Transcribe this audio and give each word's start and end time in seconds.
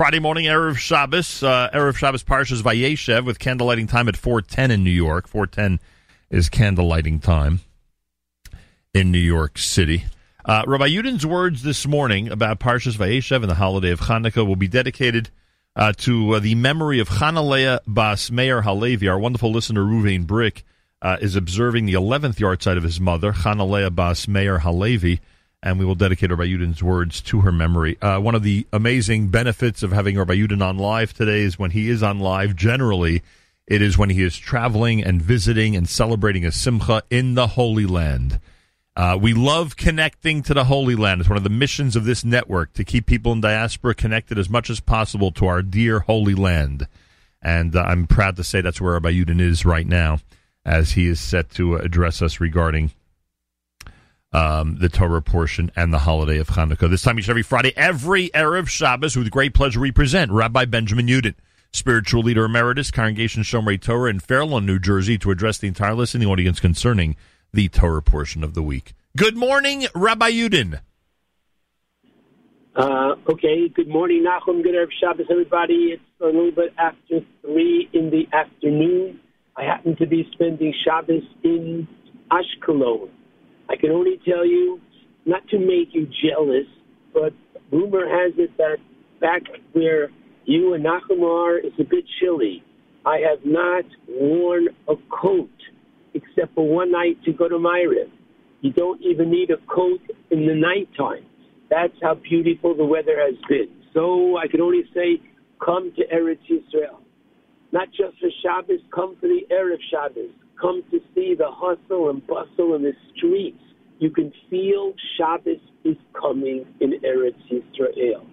Friday 0.00 0.18
morning, 0.18 0.46
Erev 0.46 0.78
Shabbos, 0.78 1.42
uh, 1.42 1.68
Erev 1.74 1.94
Shabbos 1.94 2.24
Parshas 2.24 2.62
Vayeshev 2.62 3.26
with 3.26 3.38
candlelighting 3.38 3.86
time 3.86 4.08
at 4.08 4.16
410 4.16 4.70
in 4.70 4.82
New 4.82 4.90
York. 4.90 5.28
410 5.28 5.78
is 6.30 6.48
candlelighting 6.48 7.20
time 7.20 7.60
in 8.94 9.12
New 9.12 9.18
York 9.18 9.58
City. 9.58 10.06
Uh, 10.42 10.64
Rabbi 10.66 10.86
Yudin's 10.86 11.26
words 11.26 11.62
this 11.64 11.86
morning 11.86 12.30
about 12.30 12.60
Parshas 12.60 12.96
Vayeshev 12.96 13.42
and 13.42 13.50
the 13.50 13.56
holiday 13.56 13.90
of 13.90 14.00
Hanukkah 14.00 14.46
will 14.46 14.56
be 14.56 14.68
dedicated 14.68 15.28
uh, 15.76 15.92
to 15.98 16.36
uh, 16.36 16.38
the 16.38 16.54
memory 16.54 16.98
of 16.98 17.10
Chanaleah 17.10 17.80
Bas 17.86 18.30
Meir 18.30 18.62
Halevi. 18.62 19.06
Our 19.06 19.18
wonderful 19.18 19.52
listener, 19.52 19.82
Ruvain 19.82 20.26
Brick, 20.26 20.64
uh, 21.02 21.18
is 21.20 21.36
observing 21.36 21.84
the 21.84 21.92
11th 21.92 22.36
yahrzeit 22.36 22.78
of 22.78 22.84
his 22.84 23.00
mother, 23.00 23.34
Chanaleah 23.34 23.94
Bas 23.94 24.26
Meir 24.26 24.60
Halevi 24.60 25.20
and 25.62 25.78
we 25.78 25.84
will 25.84 25.94
dedicate 25.94 26.30
Rabbi 26.30 26.46
Yudin's 26.46 26.82
words 26.82 27.20
to 27.22 27.40
her 27.42 27.52
memory. 27.52 28.00
Uh, 28.00 28.20
one 28.20 28.34
of 28.34 28.42
the 28.42 28.66
amazing 28.72 29.28
benefits 29.28 29.82
of 29.82 29.92
having 29.92 30.16
Rabbi 30.16 30.34
Yudin 30.34 30.62
on 30.62 30.78
live 30.78 31.12
today 31.12 31.42
is 31.42 31.58
when 31.58 31.72
he 31.72 31.90
is 31.90 32.02
on 32.02 32.18
live, 32.18 32.56
generally, 32.56 33.22
it 33.66 33.82
is 33.82 33.98
when 33.98 34.10
he 34.10 34.22
is 34.22 34.36
traveling 34.36 35.04
and 35.04 35.22
visiting 35.22 35.76
and 35.76 35.88
celebrating 35.88 36.44
a 36.44 36.52
simcha 36.52 37.02
in 37.10 37.34
the 37.34 37.48
Holy 37.48 37.86
Land. 37.86 38.40
Uh, 38.96 39.16
we 39.20 39.32
love 39.32 39.76
connecting 39.76 40.42
to 40.42 40.52
the 40.52 40.64
Holy 40.64 40.96
Land. 40.96 41.20
It's 41.20 41.30
one 41.30 41.36
of 41.36 41.44
the 41.44 41.50
missions 41.50 41.94
of 41.94 42.04
this 42.04 42.24
network 42.24 42.72
to 42.74 42.84
keep 42.84 43.06
people 43.06 43.32
in 43.32 43.40
diaspora 43.40 43.94
connected 43.94 44.38
as 44.38 44.50
much 44.50 44.70
as 44.70 44.80
possible 44.80 45.30
to 45.32 45.46
our 45.46 45.62
dear 45.62 46.00
Holy 46.00 46.34
Land. 46.34 46.88
And 47.40 47.76
uh, 47.76 47.82
I'm 47.82 48.06
proud 48.06 48.36
to 48.36 48.44
say 48.44 48.60
that's 48.60 48.80
where 48.80 48.94
Rabbi 48.94 49.12
Yudin 49.12 49.40
is 49.40 49.64
right 49.64 49.86
now, 49.86 50.18
as 50.64 50.92
he 50.92 51.06
is 51.06 51.20
set 51.20 51.50
to 51.50 51.76
address 51.76 52.20
us 52.20 52.40
regarding 52.40 52.90
um, 54.32 54.76
the 54.76 54.88
Torah 54.88 55.22
portion 55.22 55.70
and 55.74 55.92
the 55.92 55.98
holiday 55.98 56.38
of 56.38 56.48
Hanukkah. 56.48 56.88
This 56.88 57.02
time 57.02 57.18
each 57.18 57.28
every 57.28 57.42
Friday, 57.42 57.72
every 57.76 58.30
Erev 58.30 58.68
Shabbos, 58.68 59.16
with 59.16 59.30
great 59.30 59.54
pleasure, 59.54 59.80
we 59.80 59.92
present 59.92 60.30
Rabbi 60.30 60.64
Benjamin 60.66 61.06
Yudin, 61.06 61.34
spiritual 61.72 62.22
leader 62.22 62.44
emeritus, 62.44 62.90
Congregation 62.90 63.42
Shomrei 63.42 63.80
Torah 63.80 64.10
in 64.10 64.20
Fairlawn, 64.20 64.66
New 64.66 64.78
Jersey, 64.78 65.18
to 65.18 65.30
address 65.30 65.58
the 65.58 65.68
entire 65.68 65.94
listening 65.94 66.28
audience 66.28 66.60
concerning 66.60 67.16
the 67.52 67.68
Torah 67.68 68.02
portion 68.02 68.44
of 68.44 68.54
the 68.54 68.62
week. 68.62 68.94
Good 69.16 69.36
morning, 69.36 69.86
Rabbi 69.94 70.30
Yudin. 70.30 70.80
Uh, 72.76 73.16
okay, 73.28 73.68
good 73.68 73.88
morning, 73.88 74.24
Nachum. 74.24 74.62
Good 74.62 74.74
Erev 74.74 74.90
Shabbos, 75.00 75.26
everybody. 75.28 75.94
It's 75.94 76.02
a 76.20 76.26
little 76.26 76.52
bit 76.52 76.72
after 76.78 77.20
3 77.42 77.90
in 77.92 78.10
the 78.10 78.28
afternoon. 78.32 79.18
I 79.56 79.64
happen 79.64 79.96
to 79.96 80.06
be 80.06 80.28
spending 80.32 80.72
Shabbos 80.84 81.24
in 81.42 81.88
Ashkelon 82.30 83.10
I 83.70 83.76
can 83.76 83.92
only 83.92 84.20
tell 84.28 84.44
you, 84.44 84.80
not 85.26 85.46
to 85.48 85.58
make 85.58 85.94
you 85.94 86.08
jealous, 86.24 86.66
but 87.14 87.32
rumor 87.70 88.08
has 88.08 88.32
it 88.36 88.56
that 88.58 88.78
back 89.20 89.42
where 89.72 90.10
you 90.44 90.74
and 90.74 90.84
Nachum 90.84 91.22
are, 91.22 91.56
it's 91.56 91.78
a 91.78 91.84
bit 91.84 92.04
chilly. 92.18 92.64
I 93.06 93.18
have 93.18 93.44
not 93.44 93.84
worn 94.08 94.68
a 94.88 94.94
coat 95.08 95.50
except 96.14 96.54
for 96.56 96.66
one 96.66 96.90
night 96.90 97.22
to 97.24 97.32
go 97.32 97.48
to 97.48 97.56
Mariv. 97.56 98.10
You 98.60 98.72
don't 98.72 99.00
even 99.02 99.30
need 99.30 99.50
a 99.50 99.58
coat 99.72 100.00
in 100.30 100.46
the 100.46 100.54
nighttime. 100.54 101.24
That's 101.70 101.94
how 102.02 102.14
beautiful 102.14 102.74
the 102.74 102.84
weather 102.84 103.20
has 103.20 103.36
been. 103.48 103.68
So 103.94 104.36
I 104.36 104.48
can 104.48 104.60
only 104.60 104.82
say, 104.92 105.22
come 105.64 105.92
to 105.92 106.06
Eretz 106.08 106.40
Yisrael. 106.50 106.98
Not 107.70 107.88
just 107.92 108.18
for 108.18 108.28
Shabbos, 108.42 108.80
come 108.92 109.14
for 109.20 109.28
the 109.28 109.46
Erev 109.52 109.78
Shabbos 109.90 110.32
come 110.60 110.82
to 110.90 111.00
see 111.14 111.34
the 111.36 111.48
hustle 111.48 112.10
and 112.10 112.26
bustle 112.26 112.74
in 112.74 112.82
the 112.82 112.92
streets. 113.16 113.62
You 113.98 114.10
can 114.10 114.32
feel 114.48 114.94
Shabbos 115.16 115.58
is 115.84 115.96
coming 116.18 116.66
in 116.80 116.92
Eretz 117.00 117.34
Yisrael. 117.50 118.26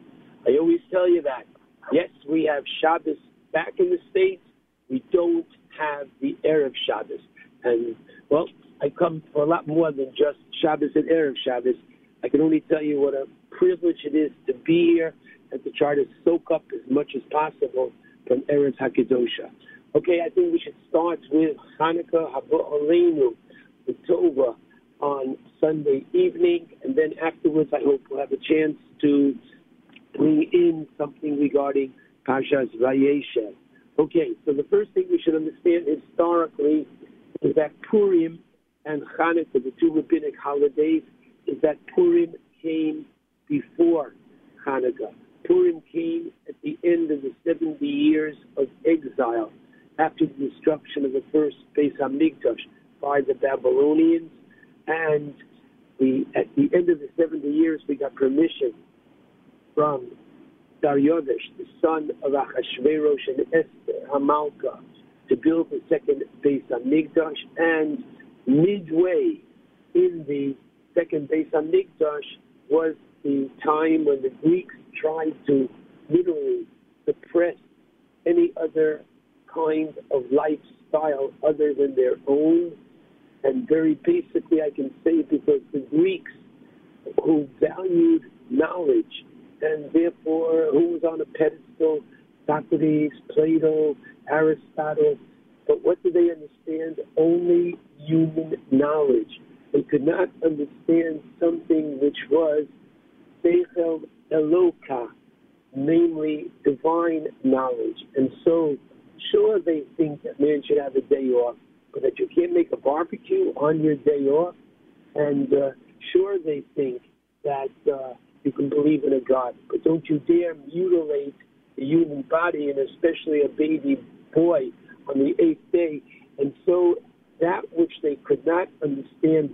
I 0.48 0.58
always 0.60 0.80
tell 0.92 1.10
you 1.10 1.22
that. 1.24 1.46
Yes, 1.92 2.10
we 2.30 2.44
have 2.54 2.64
Shabbos 2.82 3.18
back 3.54 3.74
in 3.80 3.90
the 3.90 3.98
States. 4.12 4.42
We 4.90 5.04
don't 5.12 5.46
have 5.80 6.08
the 6.22 6.38
Erev 6.46 6.74
Shabbos. 6.86 7.20
And, 7.64 7.96
well, 8.30 8.48
I 8.82 8.90
come 8.90 9.24
for 9.34 9.44
a 9.44 9.46
lot 9.46 9.68
more 9.68 9.92
than 9.92 10.12
just 10.12 10.40
Shabbos 10.62 10.92
and 10.96 11.06
Erev 11.10 11.34
Shabbos. 11.46 11.76
I 12.24 12.30
can 12.30 12.42
only 12.42 12.62
tell 12.62 12.82
you 12.82 13.00
what 13.00 13.14
a 13.14 13.26
privilege 13.52 13.98
it 14.06 14.16
is 14.16 14.32
to 14.48 14.54
be 14.54 14.94
here 14.94 15.14
and 15.52 15.64
to 15.64 15.72
try 15.72 15.96
to 15.96 16.06
soak 16.26 16.52
up 16.54 16.64
as 16.74 16.82
much 16.90 17.12
as 17.16 17.22
possible 17.32 17.92
from 18.28 18.42
Eretz 18.44 18.78
HaKadosha. 18.78 19.50
Okay, 19.96 20.20
I 20.26 20.30
think 20.30 20.52
we 20.52 20.60
should 20.64 20.76
start 20.90 21.20
with 21.32 21.58
Hanukkah 21.80 22.32
Aleinu, 22.52 23.36
the 23.86 23.96
Tova, 24.08 24.56
on 25.00 25.38
Sunday 25.62 26.06
evening, 26.14 26.68
and 26.84 26.96
then 26.96 27.14
afterwards, 27.22 27.70
I 27.74 27.80
hope 27.84 28.02
we'll 28.10 28.20
have 28.20 28.32
a 28.32 28.38
chance 28.38 28.76
to 29.02 29.36
bring 30.16 30.50
in 30.52 30.88
something 30.98 31.40
regarding 31.40 31.94
Pashas 32.28 32.76
Vayeshev. 32.82 33.54
Okay, 34.00 34.30
so 34.46 34.54
the 34.54 34.66
first 34.70 34.92
thing 34.92 35.06
we 35.10 35.22
should 35.24 35.36
understand 35.36 35.86
historically 35.88 36.88
is 37.42 37.56
that 37.56 37.72
Purim 37.90 38.40
and 38.86 39.02
Hanukkah, 39.20 39.54
the 39.54 39.74
two 39.80 39.94
rabbinic 39.94 40.34
holidays, 40.42 41.04
is 41.46 41.56
that 41.62 41.78
Purim 41.94 42.34
came 42.62 43.06
before 43.48 44.14
Hanukkah. 44.66 45.14
Purim 45.46 45.82
came 45.92 46.32
at 46.48 46.56
the 46.64 46.78
end 46.84 47.12
of 47.12 47.22
the 47.22 47.34
70 47.46 47.86
years 47.86 48.36
of 48.58 48.68
exile 48.86 49.52
after 50.00 50.26
the 50.26 50.50
destruction 50.50 51.06
of 51.06 51.14
the 51.14 51.24
first 51.32 51.58
Beis 51.78 51.98
Hamikdash 52.00 52.62
by 53.02 53.22
the 53.22 53.34
Babylonians, 53.34 54.30
and 54.88 55.34
we 56.00 56.28
at 56.36 56.48
the 56.56 56.70
end 56.74 56.90
of 56.90 57.00
the 57.00 57.10
70 57.18 57.48
years 57.48 57.82
we 57.88 57.96
got 57.96 58.16
permission 58.16 58.74
from 59.74 60.12
Daryovesh, 60.84 61.58
the 61.58 61.66
son 61.82 62.12
of 62.24 62.32
Achashverosh 62.32 63.28
and 63.28 63.46
Esther 63.54 64.08
Hamalka, 64.12 64.80
to 65.30 65.36
build 65.36 65.70
the 65.70 65.82
second 65.90 66.24
Beis 66.44 66.64
Hamikdash, 66.70 67.38
and 67.58 68.04
midway 68.46 69.42
in 69.96 70.24
the 70.28 70.56
second 70.94 71.30
Beis 71.30 71.50
Hamikdash 71.52 72.26
was 72.70 72.96
the 73.24 73.50
time 73.64 74.06
when 74.06 74.22
the 74.22 74.32
Greeks 74.42 74.76
tried 75.02 75.34
to 75.48 75.68
literally 76.10 76.68
suppress 77.06 77.56
any 78.26 78.52
other 78.62 79.02
kind 79.58 79.94
of 80.12 80.24
lifestyle 80.32 81.32
other 81.48 81.74
than 81.74 81.96
their 81.96 82.16
own. 82.28 82.72
And 83.44 83.68
very 83.68 83.96
basically, 83.96 84.62
I 84.62 84.70
can 84.76 84.92
say 85.04 85.22
because 85.24 85.62
the 85.74 85.80
Greeks, 85.90 86.32
who 87.24 87.48
valued 87.60 88.24
knowledge 88.50 89.26
and 89.62 89.92
therefore 89.94 90.68
who 90.72 90.90
was 90.90 91.04
on 91.04 91.22
a 91.22 91.26
pedestal, 91.26 92.02
Socrates, 92.46 93.12
Plato, 93.34 93.96
Aristotle, 94.30 95.18
but 95.68 95.84
what 95.84 96.02
did 96.04 96.14
they 96.14 96.32
understand? 96.32 97.06
Only 97.18 97.78
human 98.06 98.56
knowledge. 98.72 99.42
They 99.74 99.84
could 99.84 100.06
not 100.06 100.30
understand 100.44 101.22
something 101.40 102.00
which 102.02 102.18
was 102.32 102.66
Seichel 103.44 104.02
Eloka, 104.32 105.08
namely 105.76 106.46
divine 106.64 107.28
knowledge. 107.44 107.98
And 108.16 108.30
so 108.46 108.78
Sure, 109.32 109.60
they 109.60 109.84
think 109.98 110.24
that 110.24 110.40
man 110.40 110.62
should 110.68 110.78
have 110.78 110.96
a 110.96 111.02
day 111.02 111.30
off, 111.30 111.56
but 111.94 112.02
that 112.04 112.20
you 112.20 112.28
can't 112.34 112.54
make 112.54 112.72
a 112.72 112.78
barbecue 112.78 113.52
on 113.56 113.82
your 113.82 113.96
day 113.96 114.28
off. 114.28 114.56
And 115.16 115.52
uh, 115.54 115.72
sure, 116.14 116.38
they 116.44 116.64
think 116.76 117.02
that 117.44 117.70
uh, 117.92 118.14
you 118.44 118.52
can 118.52 118.70
believe 118.70 119.04
in 119.04 119.14
a 119.14 119.20
God, 119.20 119.56
but 119.70 119.84
don't 119.84 120.08
you 120.08 120.20
dare 120.20 120.54
mutilate 120.54 121.36
the 121.76 121.84
human 121.84 122.24
body, 122.24 122.70
and 122.70 122.80
especially 122.80 123.42
a 123.42 123.50
baby 123.50 124.00
boy, 124.34 124.70
on 125.08 125.20
the 125.20 125.34
eighth 125.44 125.72
day. 125.72 126.02
And 126.38 126.54
so 126.66 126.96
that 127.40 127.62
which 127.72 127.94
they 128.04 128.16
could 128.24 128.46
not 128.46 128.68
understand 128.84 129.54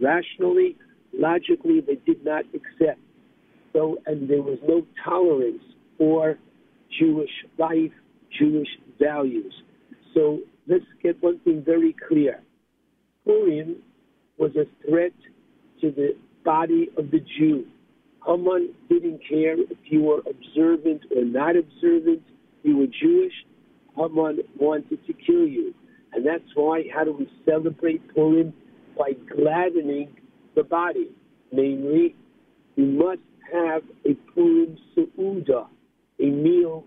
rationally, 0.00 0.76
logically, 1.12 1.80
they 1.80 1.96
did 2.06 2.24
not 2.24 2.44
accept. 2.54 3.00
So, 3.72 3.98
and 4.06 4.28
there 4.28 4.42
was 4.42 4.58
no 4.66 4.86
tolerance 5.04 5.62
for 5.98 6.38
Jewish 6.98 7.30
life, 7.58 7.92
Jewish 8.38 8.68
values. 9.00 9.52
So 10.14 10.40
let's 10.66 10.84
get 11.02 11.22
one 11.22 11.38
thing 11.40 11.62
very 11.64 11.94
clear. 12.08 12.40
Purim 13.24 13.76
was 14.38 14.52
a 14.56 14.66
threat 14.86 15.12
to 15.80 15.90
the 15.90 16.16
body 16.44 16.88
of 16.96 17.10
the 17.10 17.20
Jew. 17.38 17.66
Haman 18.26 18.74
didn't 18.88 19.20
care 19.28 19.58
if 19.58 19.78
you 19.84 20.02
were 20.02 20.20
observant 20.20 21.02
or 21.16 21.24
not 21.24 21.56
observant. 21.56 22.22
You 22.62 22.78
were 22.78 22.86
Jewish. 22.86 23.32
Haman 23.96 24.40
wanted 24.58 25.04
to 25.06 25.12
kill 25.12 25.46
you. 25.46 25.74
And 26.12 26.26
that's 26.26 26.44
why, 26.54 26.84
how 26.94 27.04
do 27.04 27.12
we 27.12 27.28
celebrate 27.44 28.02
Purim? 28.14 28.52
By 28.98 29.12
gladdening 29.34 30.14
the 30.54 30.62
body. 30.62 31.10
Namely, 31.50 32.14
we 32.76 32.84
must 32.84 33.20
have 33.52 33.82
a 34.04 34.14
Purim 34.32 34.76
Su'uda, 34.94 35.66
a 36.20 36.26
meal 36.26 36.81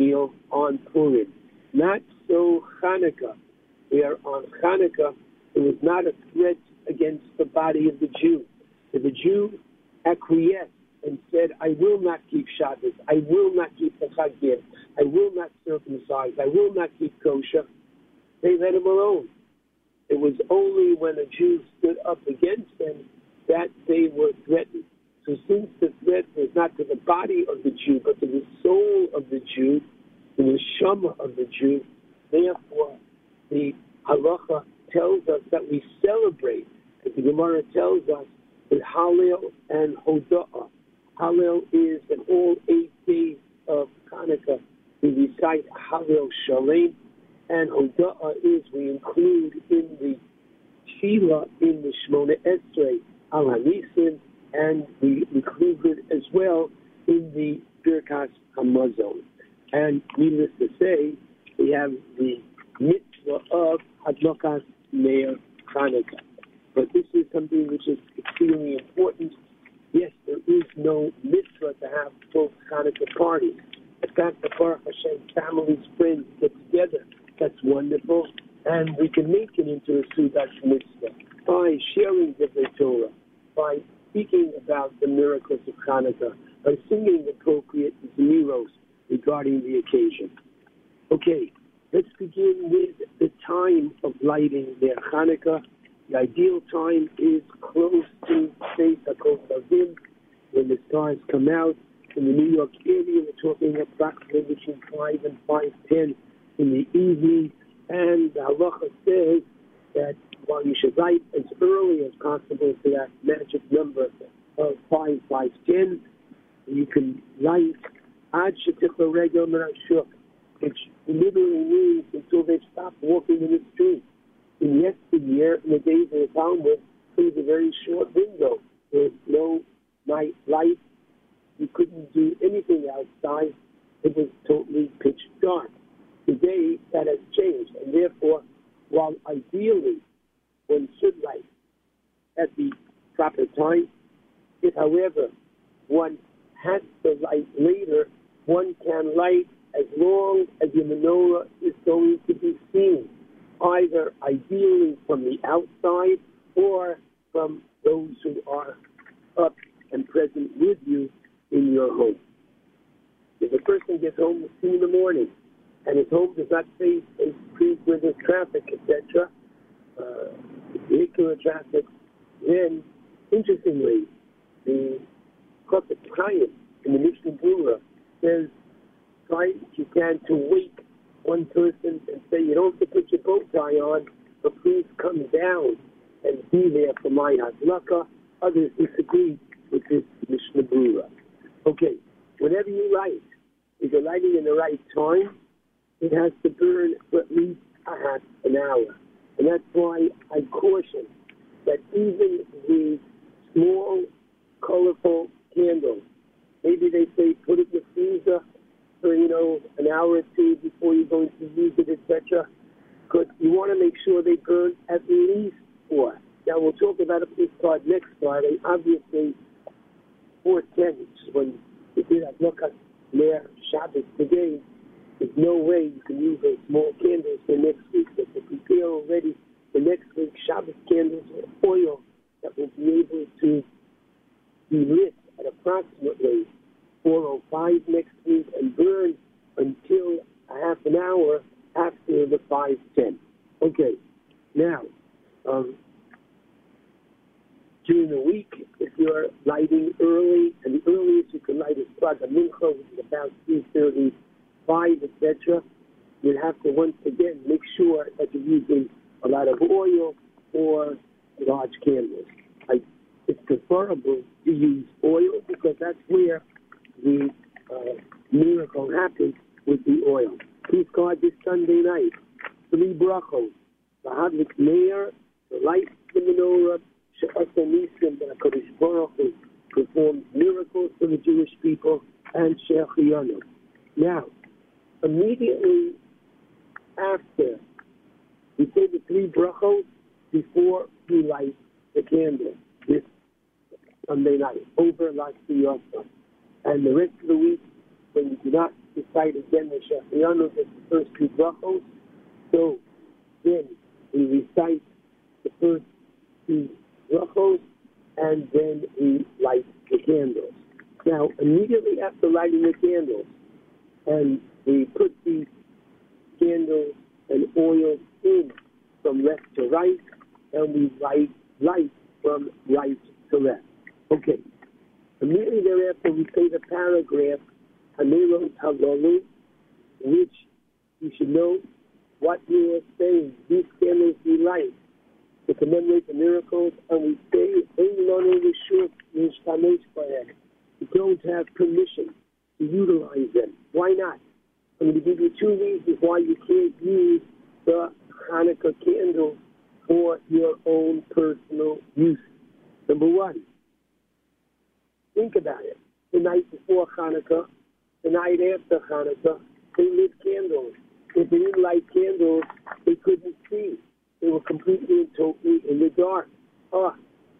meal 0.00 0.32
on 0.50 0.78
Purim. 0.92 1.32
Not 1.72 2.00
so 2.26 2.64
Hanukkah, 2.82 3.36
where 3.90 4.16
on 4.24 4.46
Hanukkah 4.64 5.14
it 5.54 5.60
was 5.60 5.76
not 5.82 6.06
a 6.06 6.14
threat 6.32 6.56
against 6.88 7.24
the 7.38 7.44
body 7.44 7.88
of 7.88 8.00
the 8.00 8.08
Jew. 8.20 8.44
The 8.92 9.12
Jew 9.22 9.58
acquiesced 10.06 10.70
and 11.04 11.18
said, 11.30 11.50
I 11.60 11.76
will 11.78 12.00
not 12.00 12.20
keep 12.30 12.46
Shabbos, 12.58 12.92
I 13.08 13.22
will 13.28 13.54
not 13.54 13.70
keep 13.78 13.98
the 14.00 14.06
Chagim, 14.06 14.62
I 14.98 15.04
will 15.04 15.32
not 15.34 15.50
circumcise, 15.66 16.32
I 16.40 16.46
will 16.46 16.74
not 16.74 16.90
keep 16.98 17.14
kosher, 17.22 17.66
they 18.42 18.56
let 18.58 18.74
him 18.74 18.86
alone. 18.86 19.28
It 20.08 20.18
was 20.18 20.34
only 20.50 20.94
when 20.94 21.18
a 21.18 21.26
Jew 21.26 21.60
stood 21.78 21.96
up 22.06 22.18
against 22.26 22.76
them 22.78 23.04
that 23.48 23.68
they 23.86 24.08
were 24.12 24.32
threatened. 24.44 24.84
So 25.30 25.36
since 25.46 25.68
the 25.78 25.92
threat 26.02 26.24
was 26.34 26.48
not 26.56 26.76
to 26.76 26.82
the 26.82 26.96
body 26.96 27.44
of 27.48 27.62
the 27.62 27.70
Jew, 27.70 28.00
but 28.04 28.18
to 28.18 28.26
the 28.26 28.42
soul 28.64 29.06
of 29.14 29.30
the 29.30 29.40
Jew, 29.54 29.80
to 30.36 30.42
the 30.42 30.58
shama 30.80 31.14
of 31.20 31.36
the 31.36 31.46
Jew, 31.56 31.84
therefore 32.32 32.98
the 33.48 33.72
halacha 34.08 34.64
tells 34.92 35.28
us 35.28 35.40
that 35.52 35.62
we 35.70 35.84
celebrate, 36.04 36.66
as 37.06 37.12
the 37.14 37.22
Gemara 37.22 37.62
tells 37.72 38.02
us, 38.08 38.24
with 38.70 38.82
Hallel 38.82 39.52
and 39.68 39.96
Hoda'ah. 39.98 40.68
Hallel 41.20 41.60
is 41.72 42.02
in 42.10 42.20
all 42.28 42.56
eight 42.68 42.90
days 43.06 43.36
of 43.68 43.88
Hanukkah, 44.12 44.60
we 45.00 45.10
recite 45.10 45.64
Hallel 45.70 46.28
Shalem, 46.48 46.92
and 47.48 47.70
Hoda'ah 47.70 48.34
is 48.42 48.64
we 48.74 48.90
include 48.90 49.62
in 49.70 49.96
the 50.00 50.18
Shila 50.98 51.44
in 51.60 51.82
the 51.82 51.92
Shmona 52.08 52.34
Esrei 52.44 52.98
Al 53.32 53.44
Hanisim, 53.44 54.18
and 54.52 54.86
we 55.00 55.24
include 55.34 55.84
it 55.84 55.98
as 56.14 56.22
well 56.32 56.70
in 57.06 57.32
the 57.34 57.60
Birkas 57.86 58.28
Hamazon. 58.56 59.22
And 59.72 60.02
needless 60.16 60.50
to 60.58 60.68
say, 60.78 61.14
we 61.58 61.70
have 61.70 61.92
the 62.18 62.42
mitzvah 62.80 63.38
of 63.52 63.80
Hadlakas 64.06 64.62
Meir 64.92 65.36
Hanukkah. 65.74 66.20
But 66.74 66.92
this 66.92 67.04
is 67.14 67.26
something 67.32 67.68
which 67.68 67.86
is 67.86 67.98
extremely 68.18 68.76
important. 68.76 69.32
Yes, 69.92 70.10
there 70.26 70.38
is 70.46 70.64
no 70.76 71.10
mitzvah 71.22 71.74
to 71.80 71.86
have 71.96 72.12
both 72.32 72.52
Hanukkah 72.72 73.16
parties. 73.16 73.58
In 74.02 74.14
fact 74.14 74.42
the 74.42 74.50
Baruch 74.58 74.80
Hashem 74.84 75.28
families, 75.34 75.84
friends 75.96 76.24
get 76.40 76.52
together, 76.66 77.04
that's 77.38 77.58
wonderful. 77.62 78.26
And 78.66 78.96
we 78.98 79.08
can 79.08 79.30
make 79.30 79.50
it 79.58 79.68
into 79.68 80.00
a 80.00 80.02
Seudas 80.14 80.48
mitzvah 80.64 81.14
by 81.46 81.76
sharing 81.94 82.34
the 82.38 82.48
Torah, 82.78 83.08
by 83.56 83.78
speaking 84.10 84.52
about 84.56 84.98
the 85.00 85.06
miracles 85.06 85.60
of 85.66 85.74
Hanukkah, 85.86 86.34
by 86.64 86.76
singing 86.88 87.26
appropriate 87.30 87.94
zeros 88.16 88.68
regarding 89.08 89.62
the 89.62 89.78
occasion. 89.78 90.30
Okay, 91.10 91.52
let's 91.92 92.08
begin 92.18 92.70
with 92.70 93.08
the 93.18 93.30
time 93.46 93.92
of 94.04 94.12
lighting 94.22 94.76
their 94.80 94.96
Hanukkah. 95.12 95.62
The 96.10 96.18
ideal 96.18 96.60
time 96.72 97.08
is 97.18 97.42
close 97.60 98.04
to 98.26 98.52
Tzeis 98.76 98.98
HaKochavim, 99.06 99.96
when 100.52 100.68
the 100.68 100.78
stars 100.88 101.18
come 101.30 101.48
out. 101.48 101.76
In 102.16 102.24
the 102.26 102.32
New 102.32 102.56
York 102.56 102.70
area, 102.84 103.22
we're 103.22 103.40
talking 103.40 103.80
approximately 103.80 104.54
between 104.54 104.80
5 104.96 105.24
and 105.24 105.38
5.10 105.46 106.14
in 106.58 106.70
the 106.72 106.98
evening. 106.98 107.52
And 107.88 108.34
the 108.34 108.40
halacha 108.40 108.90
says 109.04 109.42
that 109.94 110.14
while 110.46 110.64
you 110.64 110.74
should 110.80 110.96
light 110.96 111.22
as 111.36 111.44
early 111.60 112.04
as 112.04 112.12
possible 112.20 112.74
to 112.82 112.90
that 112.90 113.08
magic 113.22 113.62
number 113.70 114.06
of 114.58 114.74
5, 114.90 115.08
5.10, 115.30 116.00
you 116.66 116.86
can 116.86 117.22
light 117.40 117.74
ad 118.34 118.54
shetikla 118.66 119.12
regel 119.12 119.46
shuk, 119.88 120.06
which 120.60 120.78
literally 121.06 121.64
means 121.64 122.04
until 122.12 122.44
they 122.44 122.58
stop 122.72 122.94
walking 123.00 123.42
in 123.42 123.50
the 123.50 123.62
street. 123.74 124.04
In 124.60 124.80
yesteryear, 124.80 125.60
in 125.64 125.72
the 125.72 125.78
days 125.78 126.06
of 126.12 126.20
the 126.20 126.28
Talmud, 126.34 126.80
was 127.16 127.32
a 127.36 127.42
very 127.42 127.74
short 127.86 128.14
window. 128.14 128.58
There 128.92 129.02
was 129.02 129.12
no 129.26 129.60
night 130.06 130.34
light. 130.46 130.78
You 131.58 131.68
couldn't 131.72 132.12
do 132.12 132.36
anything 132.42 132.88
outside. 132.90 133.54
It 134.02 134.16
was 134.16 134.28
totally 134.48 134.90
pitch 135.00 135.20
dark. 135.42 135.70
Today, 136.26 136.78
that 136.92 137.06
has 137.06 137.18
changed, 137.36 137.72
and 137.84 137.92
therefore, 137.92 138.42
while 138.90 139.14
ideally 139.26 139.98
one 140.66 140.88
should 141.00 141.14
light 141.24 141.44
at 142.40 142.54
the 142.56 142.70
proper 143.14 143.46
time, 143.58 143.88
if, 144.62 144.74
however, 144.74 145.28
one 145.88 146.18
has 146.62 146.82
to 147.02 147.16
light 147.22 147.46
later, 147.58 148.08
one 148.46 148.74
can 148.84 149.16
light 149.16 149.46
as 149.78 149.86
long 149.96 150.46
as 150.62 150.68
the 150.74 150.80
menorah 150.80 151.46
is 151.62 151.74
going 151.84 152.18
to 152.26 152.34
be 152.34 152.58
seen, 152.72 153.08
either 153.62 154.12
ideally 154.22 154.98
from 155.06 155.24
the 155.24 155.38
outside 155.44 156.18
or 156.56 156.98
from 157.32 157.62
those 157.84 158.10
who 158.22 158.42
are 158.46 158.76
up 159.42 159.54
and 159.92 160.06
present 160.08 160.50
with 160.56 160.78
you 160.84 161.08
in 161.50 161.72
your 161.72 161.88
home. 161.96 162.16
If 163.40 163.52
a 163.52 163.62
person 163.64 163.98
gets 163.98 164.16
home 164.16 164.44
at 164.44 164.60
2 164.60 164.74
in 164.74 164.80
the 164.80 164.88
morning 164.88 165.28
and 165.86 165.98
his 165.98 166.06
home 166.10 166.34
does 166.36 166.46
not 166.50 166.64
face 166.78 167.02
where 167.84 167.98
there's 167.98 168.14
traffic, 168.24 168.62
etc., 168.72 169.28
uh, 169.98 170.28
traffic, 171.42 171.84
then, 172.46 172.82
interestingly, 173.32 174.04
the 174.64 175.00
Chofetz 175.68 175.96
Chaim 176.16 176.48
in 176.84 176.92
the 176.92 176.98
Mishnah 176.98 177.32
Berurah 177.32 177.80
says, 178.20 178.48
try 179.28 179.52
if 179.54 179.78
you 179.78 179.86
can 179.94 180.20
to 180.26 180.36
wake 180.50 180.78
one 181.22 181.46
person 181.46 182.00
and 182.08 182.20
say, 182.30 182.42
you 182.42 182.54
don't 182.54 182.72
have 182.72 182.80
to 182.80 182.86
put 182.86 183.10
your 183.10 183.22
bow 183.22 183.40
tie 183.52 183.76
on, 183.76 184.06
but 184.42 184.60
please 184.62 184.84
come 184.96 185.26
down 185.32 185.76
and 186.24 186.50
be 186.50 186.70
there 186.72 186.92
for 187.02 187.10
my 187.10 187.36
Hazlaka. 187.36 188.06
Others 188.42 188.70
disagree 188.78 189.38
with 189.70 189.82
this 189.90 190.02
Mishnah 190.28 190.62
Berurah. 190.62 191.10
Okay, 191.66 191.94
whatever 192.38 192.68
you 192.68 192.94
light, 192.96 193.22
if 193.80 193.92
you're 193.92 194.02
lighting 194.02 194.36
in 194.38 194.44
the 194.44 194.52
right 194.52 194.80
time, 194.94 195.36
it 196.00 196.12
has 196.12 196.32
to 196.42 196.50
burn 196.50 196.94
for 197.10 197.20
at 197.20 197.30
least 197.30 197.60
a 197.86 197.90
half 197.90 198.20
an 198.44 198.56
hour. 198.56 198.96
And 199.38 199.48
that's 199.48 199.62
why 199.72 200.08
I 200.32 200.40
caution 200.50 201.06
that 201.66 201.78
even 201.94 202.44
the 202.66 202.98
small, 203.54 204.04
colorful 204.64 205.28
candles, 205.54 206.02
maybe 206.64 206.90
they 206.90 207.06
say 207.16 207.34
put 207.46 207.58
it 207.58 207.68
in 207.72 207.80
the 207.80 207.84
freezer 207.94 208.40
for, 209.00 209.14
you 209.14 209.28
know, 209.28 209.60
an 209.78 209.86
hour 209.88 210.18
or 210.18 210.22
two 210.36 210.56
before 210.56 210.94
you're 210.94 211.06
going 211.06 211.30
to 211.38 211.46
use 211.56 211.72
it, 211.78 211.88
etc. 211.88 212.46
Because 213.04 213.26
you 213.38 213.50
want 213.50 213.72
to 213.72 213.78
make 213.78 213.94
sure 214.04 214.22
they 214.22 214.36
burn 214.36 214.74
at 214.88 215.00
least 215.08 215.56
four. 215.88 216.20
Now, 216.46 216.58
we'll 216.58 216.72
talk 216.72 217.00
about 217.00 217.22
a 217.22 217.26
police 217.26 217.50
card 217.60 217.86
next 217.86 218.08
Friday. 218.20 218.58
Obviously, 218.64 219.34
410, 220.44 221.00
which 221.00 221.28
is 221.28 221.34
when 221.34 221.58
we 221.96 222.02
did 222.04 222.24
have 222.24 222.34
Lokas 222.36 222.72
Leir 223.12 223.50
Shabbos 223.70 224.04
today, 224.16 224.60
there's 225.18 225.30
no 225.36 225.54
way 225.56 225.92
you 225.94 226.02
can 226.06 226.18
use 226.18 226.38
those 226.42 226.56
small 226.68 226.92
candles 227.00 227.40
for 227.46 227.56
next 227.56 227.82
week. 227.92 228.08
But 228.16 228.32
to 228.34 228.40
prepare 228.40 228.84
already 228.84 229.36
for 229.70 229.80
next 229.80 230.06
week, 230.16 230.32
Shabbos 230.46 230.74
candles 230.88 231.24
with 231.30 231.44
oil 231.64 232.00
that 232.42 232.56
will 232.56 232.70
be 232.76 233.04
able 233.04 233.26
to 233.42 233.62
be 234.70 234.78
lit 234.78 235.14
at 235.38 235.46
approximately 235.46 236.48
4.05 237.04 237.88
next 237.88 238.14
week 238.24 238.46
and 238.58 238.74
burn 238.74 239.14
until 239.58 240.24
a 240.48 240.66
half 240.66 240.78
an 240.86 240.89
hour 241.00 241.40
after 241.76 242.26
the 242.26 242.40
5.10. 242.50 243.16
Okay, 243.62 243.94
now, 244.54 244.82
um, 245.48 245.76
during 247.86 248.10
the 248.10 248.20
week, 248.20 248.52
if 248.78 248.92
you're 248.96 249.26
lighting 249.44 249.92
early, 250.00 250.54
and 250.64 250.74
the 250.74 250.90
earliest 250.90 251.34
you 251.34 251.40
can 251.40 251.58
light 251.58 251.78
is 251.78 251.86
Praga 251.98 252.26
Mincha, 252.26 252.76
which 252.76 252.86
is 252.92 253.04
about 253.06 253.30
3.35, 253.48 255.02
etc., 255.02 255.62
you 256.22 256.38
have 256.42 256.60
to 256.62 256.70
once 256.70 256.96
again 257.06 257.40
make 257.46 257.62
sure 257.76 258.08
that 258.18 258.32
you're 258.32 258.42
using 258.42 258.88
a 259.24 259.28
lot 259.28 259.48
of 259.48 259.60
oil 259.62 260.14
or 260.52 260.96
large 261.46 261.72
candles. 261.84 262.26
I, 262.68 262.80
it's 263.26 263.40
preferable 263.46 264.22
to 264.44 264.50
use 264.50 264.86
oil 265.02 265.40
because 265.48 265.76
that's 265.80 265.98
where 266.08 266.42
the 267.02 267.30
uh, 267.74 267.94
miracle 268.30 268.90
happens 268.92 269.34
with 269.66 269.84
the 269.84 270.02
oil. 270.06 270.36
Please 270.70 270.86
God 270.92 271.20
this 271.20 271.32
Sunday 271.44 271.82
night, 271.82 272.12
three 272.70 272.94
brachos, 272.94 273.50
the 274.04 274.10
Hadlik 274.10 274.56
Meir, 274.56 275.10
the 275.50 275.58
light 275.66 275.88
the 276.14 276.20
menorah, 276.20 276.78
She'asa 277.18 277.60
Nisim, 277.60 278.20
that 278.20 278.38
HaKadosh 278.38 278.78
Baruch 278.78 279.10
Hu 279.16 279.32
performs 279.70 280.22
miracles 280.32 280.92
for 281.00 281.08
the 281.08 281.16
Jewish 281.16 281.50
people, 281.60 282.02
and 282.34 282.54
She'achiyanu. 282.68 283.40
Now, 283.96 284.26
immediately 285.02 285.94
after 286.96 287.58
we 288.56 288.66
say 288.66 288.86
the 288.86 289.00
three 289.08 289.26
brachos 289.26 289.82
before 290.30 290.86
we 291.08 291.24
light 291.24 291.56
the 291.96 292.02
candle 292.02 292.54
this 292.86 293.02
Sunday 294.06 294.38
night 294.38 294.64
over 294.78 295.10
Last 295.10 295.34
Yosef. 295.48 296.06
And 296.64 296.86
the 296.86 296.94
rest 296.94 297.12
of 297.22 297.28
the 297.28 297.36
week, 297.36 297.60
when 298.12 298.30
you 298.30 298.38
do 298.42 298.50
not 298.50 298.72
recite 298.96 299.36
again 299.36 299.70
the 299.70 299.80
Shechriyanos 299.88 300.58
as 300.58 300.66
the 300.66 300.82
first 300.90 301.10
two 301.18 301.28
brachos, 301.30 301.82
so 302.52 302.78
then 303.44 303.68
we 304.12 304.26
recite 304.26 304.82
the 305.44 305.50
first 305.60 305.84
two 306.46 306.68
brachos 307.12 307.60
and 308.16 308.48
then 308.52 308.82
we 309.00 309.26
light 309.42 309.66
the 309.90 309.98
candles. 309.98 310.52
Now, 311.06 311.28
immediately 311.40 312.00
after 312.04 312.28
lighting 312.28 312.62
the 312.62 312.74
candles, 312.74 313.26
and 314.06 314.40
we 314.66 314.84
put 314.84 315.14
these 315.24 315.46
candles 316.38 316.94
and 317.28 317.46
oil 317.56 317.96
in 318.24 318.52
from 319.02 319.24
left 319.24 319.42
to 319.56 319.68
right, 319.68 319.98
and 320.52 320.74
we 320.74 320.92
light 321.00 321.30
light 321.60 321.90
from 322.22 322.50
right 322.68 322.98
to 323.30 323.38
left. 323.38 323.62
Okay. 324.10 324.38
Immediately 325.22 325.60
thereafter, 325.62 326.12
we 326.12 326.24
say 326.34 326.48
the 326.48 326.60
paragraph, 326.68 327.40
Hanelot 328.00 328.50
Halalu, 328.62 329.18
which 330.02 330.32
you 331.00 331.10
should 331.18 331.28
know 331.28 331.58
what 332.20 332.40
you 332.48 332.76
are 332.76 332.80
saying. 332.98 333.32
These 333.48 333.64
candles 333.78 334.16
we 334.24 334.38
light 334.38 334.72
to 335.46 335.54
commemorate 335.54 336.06
the 336.06 336.14
miracles, 336.14 336.72
and 336.88 337.02
we 337.02 337.18
say, 337.32 337.54
we 340.80 340.86
don't 340.94 341.24
have 341.26 341.46
permission 341.54 342.14
to 342.58 342.64
utilize 342.64 343.32
them. 343.34 343.52
Why 343.72 343.94
not? 343.96 344.18
I'm 344.80 344.92
going 344.92 344.94
to 344.94 345.00
give 345.00 345.20
you 345.20 345.30
two 345.38 345.58
reasons 345.60 345.98
why 346.00 346.18
you 346.18 346.36
can't 346.46 346.74
use 346.82 347.22
the 347.66 347.92
Hanukkah 348.30 348.74
candles 348.84 349.36
for 349.86 350.18
your 350.28 350.54
own 350.66 351.02
personal 351.10 351.78
use. 351.96 352.18
Number 352.88 353.06
one, 353.06 353.42
think 355.14 355.36
about 355.36 355.62
it. 355.64 355.76
The 356.12 356.20
night 356.20 356.50
before 356.50 356.86
Hanukkah, 356.98 357.46
the 358.02 358.10
night 358.10 358.38
after 358.40 358.80
Hanukkah, 358.90 359.40
they 359.76 359.88
lit 359.90 360.12
candles. 360.22 360.74
If 361.14 361.30
they 361.30 361.38
didn't 361.38 361.62
light 361.62 361.84
candles, 361.92 362.44
they 362.86 362.94
couldn't 362.94 363.34
see. 363.50 363.76
They 364.20 364.28
were 364.28 364.40
completely 364.40 365.00
and 365.00 365.08
totally 365.16 365.60
in 365.68 365.78
the 365.80 365.90
dark. 365.90 366.28
Ah, 366.72 366.94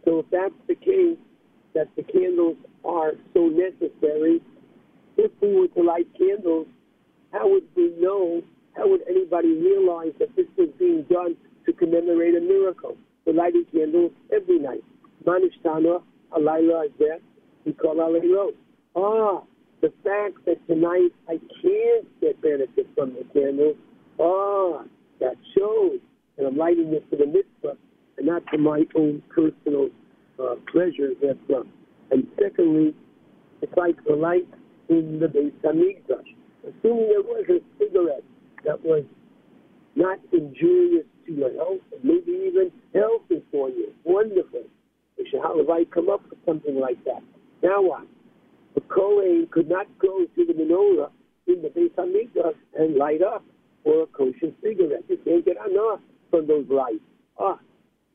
so 0.04 0.20
if 0.20 0.26
that's 0.30 0.54
the 0.66 0.74
case, 0.74 1.18
that 1.74 1.88
the 1.96 2.02
candles 2.02 2.56
are 2.84 3.12
so 3.32 3.46
necessary, 3.46 4.40
if 5.16 5.30
we 5.40 5.54
were 5.54 5.68
to 5.68 5.82
light 5.82 6.08
candles, 6.18 6.66
how 7.32 7.48
would 7.48 7.64
we 7.76 7.94
know, 7.98 8.42
how 8.76 8.88
would 8.88 9.02
anybody 9.08 9.52
realize 9.54 10.12
that 10.18 10.34
this 10.34 10.46
was 10.56 10.68
being 10.78 11.04
done 11.04 11.36
to 11.66 11.72
commemorate 11.72 12.34
a 12.34 12.40
miracle? 12.40 12.96
We're 13.24 13.34
lighting 13.34 13.66
candles 13.72 14.12
every 14.34 14.58
night. 14.58 14.82
Manishtana, 15.24 16.02
Alayla 16.32 16.88
Azeh, 16.88 17.20
we 17.64 17.72
call. 17.72 18.00
Ah, 18.96 19.42
the 19.80 19.92
fact 20.04 20.44
that 20.46 20.64
tonight 20.66 21.10
I 21.28 21.40
can't 21.62 22.20
get 22.20 22.40
benefit 22.42 22.86
from 22.94 23.14
the 23.14 23.24
candles, 23.32 23.76
ah, 24.18 24.84
that 25.20 25.36
shows 25.56 25.98
that 26.36 26.46
I'm 26.46 26.56
lighting 26.56 26.92
it 26.92 27.04
for 27.08 27.16
the 27.16 27.26
mitzvah 27.26 27.76
and 28.18 28.26
not 28.26 28.42
for 28.50 28.58
my 28.58 28.84
own 28.94 29.22
personal 29.28 29.88
uh, 30.38 30.56
pleasure 30.70 31.12
therefrom. 31.20 31.68
And 32.10 32.26
secondly, 32.40 32.94
it's 33.62 33.72
like 33.76 33.96
the 34.04 34.14
light 34.14 34.48
in 34.88 35.20
the 35.20 35.26
Beis 35.26 35.52
Hamikdash. 35.64 36.34
Assuming 36.62 37.08
there 37.08 37.22
was 37.22 37.44
a 37.48 37.60
cigarette 37.78 38.24
that 38.64 38.84
was 38.84 39.04
not 39.96 40.18
injurious 40.32 41.06
to 41.26 41.32
your 41.32 41.52
health, 41.54 41.80
maybe 42.02 42.32
even 42.46 42.70
healthy 42.94 43.42
for 43.50 43.70
you, 43.70 43.92
wonderful. 44.04 44.64
We 45.18 45.28
should 45.30 45.40
have 45.42 45.90
come 45.90 46.10
up 46.10 46.22
with 46.28 46.38
something 46.44 46.78
like 46.78 47.02
that. 47.04 47.22
Now 47.62 47.82
what? 47.82 48.06
The 48.74 48.80
Kohen 48.82 49.48
could 49.50 49.68
not 49.68 49.86
go 49.98 50.24
to 50.24 50.44
the 50.44 50.52
menorah 50.52 51.10
in 51.46 51.62
the 51.62 51.68
Beis 51.68 51.90
Hamikdash 51.94 52.54
and 52.78 52.96
light 52.96 53.22
up 53.22 53.44
for 53.82 54.02
a 54.02 54.06
kosher 54.06 54.52
cigarette. 54.62 55.04
You 55.08 55.18
can't 55.24 55.44
get 55.44 55.56
enough 55.68 56.00
from 56.30 56.46
those 56.46 56.66
lights. 56.68 57.00
Ah, 57.38 57.58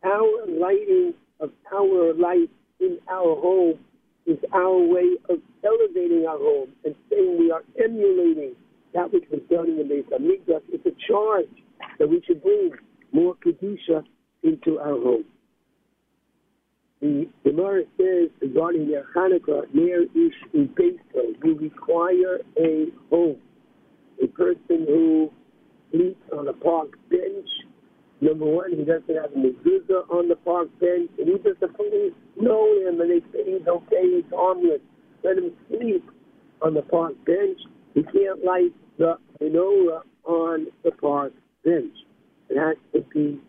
our 0.03 0.45
lighting 0.47 1.13
of 1.39 1.51
our 1.73 2.13
light 2.13 2.49
in 2.79 2.99
our 3.09 3.35
home 3.35 3.79
is 4.25 4.37
our 4.53 4.77
way 4.77 5.17
of 5.29 5.39
elevating 5.63 6.25
our 6.27 6.37
home 6.37 6.69
and 6.83 6.95
saying 7.09 7.37
we 7.37 7.51
are 7.51 7.63
emulating 7.83 8.55
that 8.93 9.11
which 9.11 9.25
was 9.29 9.41
done 9.49 9.67
in 9.69 9.77
the 9.77 9.83
Beis 9.83 10.05
Hamikdash. 10.09 10.61
It's 10.71 10.85
a 10.85 10.95
charge 11.07 11.49
that 11.99 12.09
we 12.09 12.21
should 12.25 12.41
bring 12.41 12.71
more 13.11 13.35
kedusha 13.35 14.03
into 14.43 14.79
our 14.79 14.99
home. 14.99 15.25
The 17.01 17.27
Gemara 17.43 17.83
says 17.97 18.29
regarding 18.41 18.89
their 18.89 19.05
Hanukkah, 19.15 19.73
Ner 19.73 20.03
Ish 20.03 20.33
Upeso, 20.53 21.35
you 21.43 21.57
require 21.59 22.39
a 22.59 22.87
home. 23.09 23.37
A 24.23 24.27
person 24.27 24.85
who 24.87 25.31
sleeps 25.91 26.21
on 26.31 26.47
a 26.47 26.53
park 26.53 26.91
bench 27.09 27.47
Number 28.21 28.45
one, 28.45 28.71
he 28.71 28.83
doesn't 28.83 29.13
have 29.13 29.31
a 29.33 29.37
mezuzah 29.37 30.09
on 30.09 30.29
the 30.29 30.37
park 30.37 30.69
bench, 30.79 31.11
and 31.19 31.27
even 31.27 31.41
if 31.45 31.59
the 31.59 31.67
police 31.67 32.13
know 32.39 32.65
him 32.81 33.01
and 33.01 33.11
they 33.11 33.19
say 33.31 33.43
he's 33.45 33.67
okay, 33.67 34.15
he's 34.15 34.31
harmless, 34.33 34.79
let 35.23 35.37
him 35.37 35.51
sleep 35.67 36.03
on 36.61 36.73
the 36.73 36.81
park 36.81 37.13
bench. 37.25 37.59
He 37.93 38.03
can't 38.03 38.43
light 38.43 38.73
the 38.97 39.17
menorah 39.41 40.01
on 40.23 40.67
the 40.83 40.91
park 40.91 41.33
bench. 41.65 41.93
It 42.49 42.57
has 42.57 42.77
to 42.93 43.01
be 43.13 43.39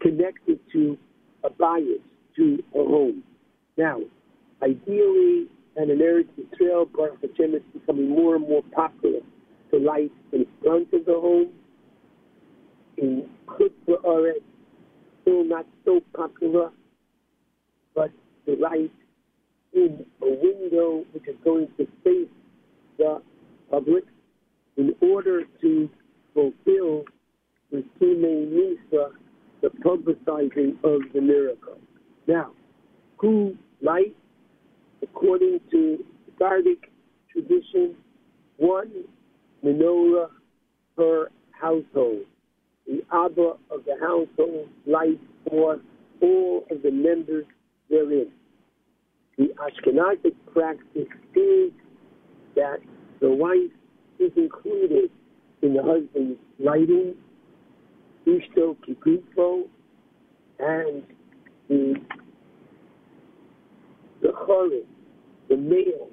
connected 0.00 0.58
to 0.72 0.98
a 1.44 1.50
bias, 1.50 2.00
to 2.36 2.62
a 2.74 2.78
home. 2.78 3.22
Now, 3.76 4.00
ideally, 4.62 5.48
and 5.76 5.90
in 5.90 5.98
Eretz 5.98 6.28
Israel, 6.52 6.86
Baruch 6.86 7.18
is 7.22 7.62
becoming 7.72 8.08
more 8.08 8.36
and 8.36 8.48
more 8.48 8.62
popular 8.74 9.20
to 9.70 9.78
light 9.78 10.12
in 10.32 10.46
front 10.62 10.92
of 10.92 11.04
the 11.04 11.12
home 11.12 11.50
in 12.96 13.28
Kutba 13.46 14.00
Oret, 14.04 14.42
still 15.22 15.44
not 15.44 15.66
so 15.84 16.00
popular, 16.14 16.70
but 17.94 18.10
the 18.46 18.56
light 18.56 18.92
in 19.74 20.04
a 20.22 20.26
window 20.26 21.04
which 21.12 21.28
is 21.28 21.36
going 21.44 21.68
to 21.76 21.86
face 22.02 22.28
the 22.98 23.20
public 23.70 24.04
in 24.76 24.94
order 25.00 25.42
to 25.60 25.90
fulfill 26.32 27.04
the 27.70 27.84
Sime 27.98 28.54
Nisa, 28.54 29.10
the 29.62 29.68
publicizing 29.68 30.76
of 30.84 31.00
the 31.12 31.20
miracle. 31.20 31.78
Now, 32.26 32.52
who 33.18 33.56
light, 33.82 34.14
according 35.02 35.60
to 35.70 36.04
Sephardic 36.26 36.90
tradition, 37.30 37.94
one 38.58 38.90
menorah 39.64 40.28
per 40.96 41.30
household 41.52 42.26
the 42.86 43.02
Abba 43.12 43.54
of 43.70 43.84
the 43.84 43.96
household 44.00 44.68
lights 44.86 45.22
for 45.48 45.80
all 46.22 46.64
of 46.70 46.82
the 46.82 46.90
members 46.90 47.44
therein. 47.90 48.30
The 49.36 49.48
Ashkenazic 49.58 50.34
practice 50.52 51.08
is 51.34 51.72
that 52.54 52.78
the 53.20 53.30
wife 53.30 53.72
is 54.18 54.32
included 54.36 55.10
in 55.62 55.74
the 55.74 55.82
husband's 55.82 56.38
lighting, 56.58 57.14
Ishto 58.26 58.76
Kikufo, 58.86 59.68
and 60.58 61.02
the 61.68 61.94
the 64.22 64.28
Chorin, 64.28 64.84
the 65.48 65.56
male, 65.56 66.08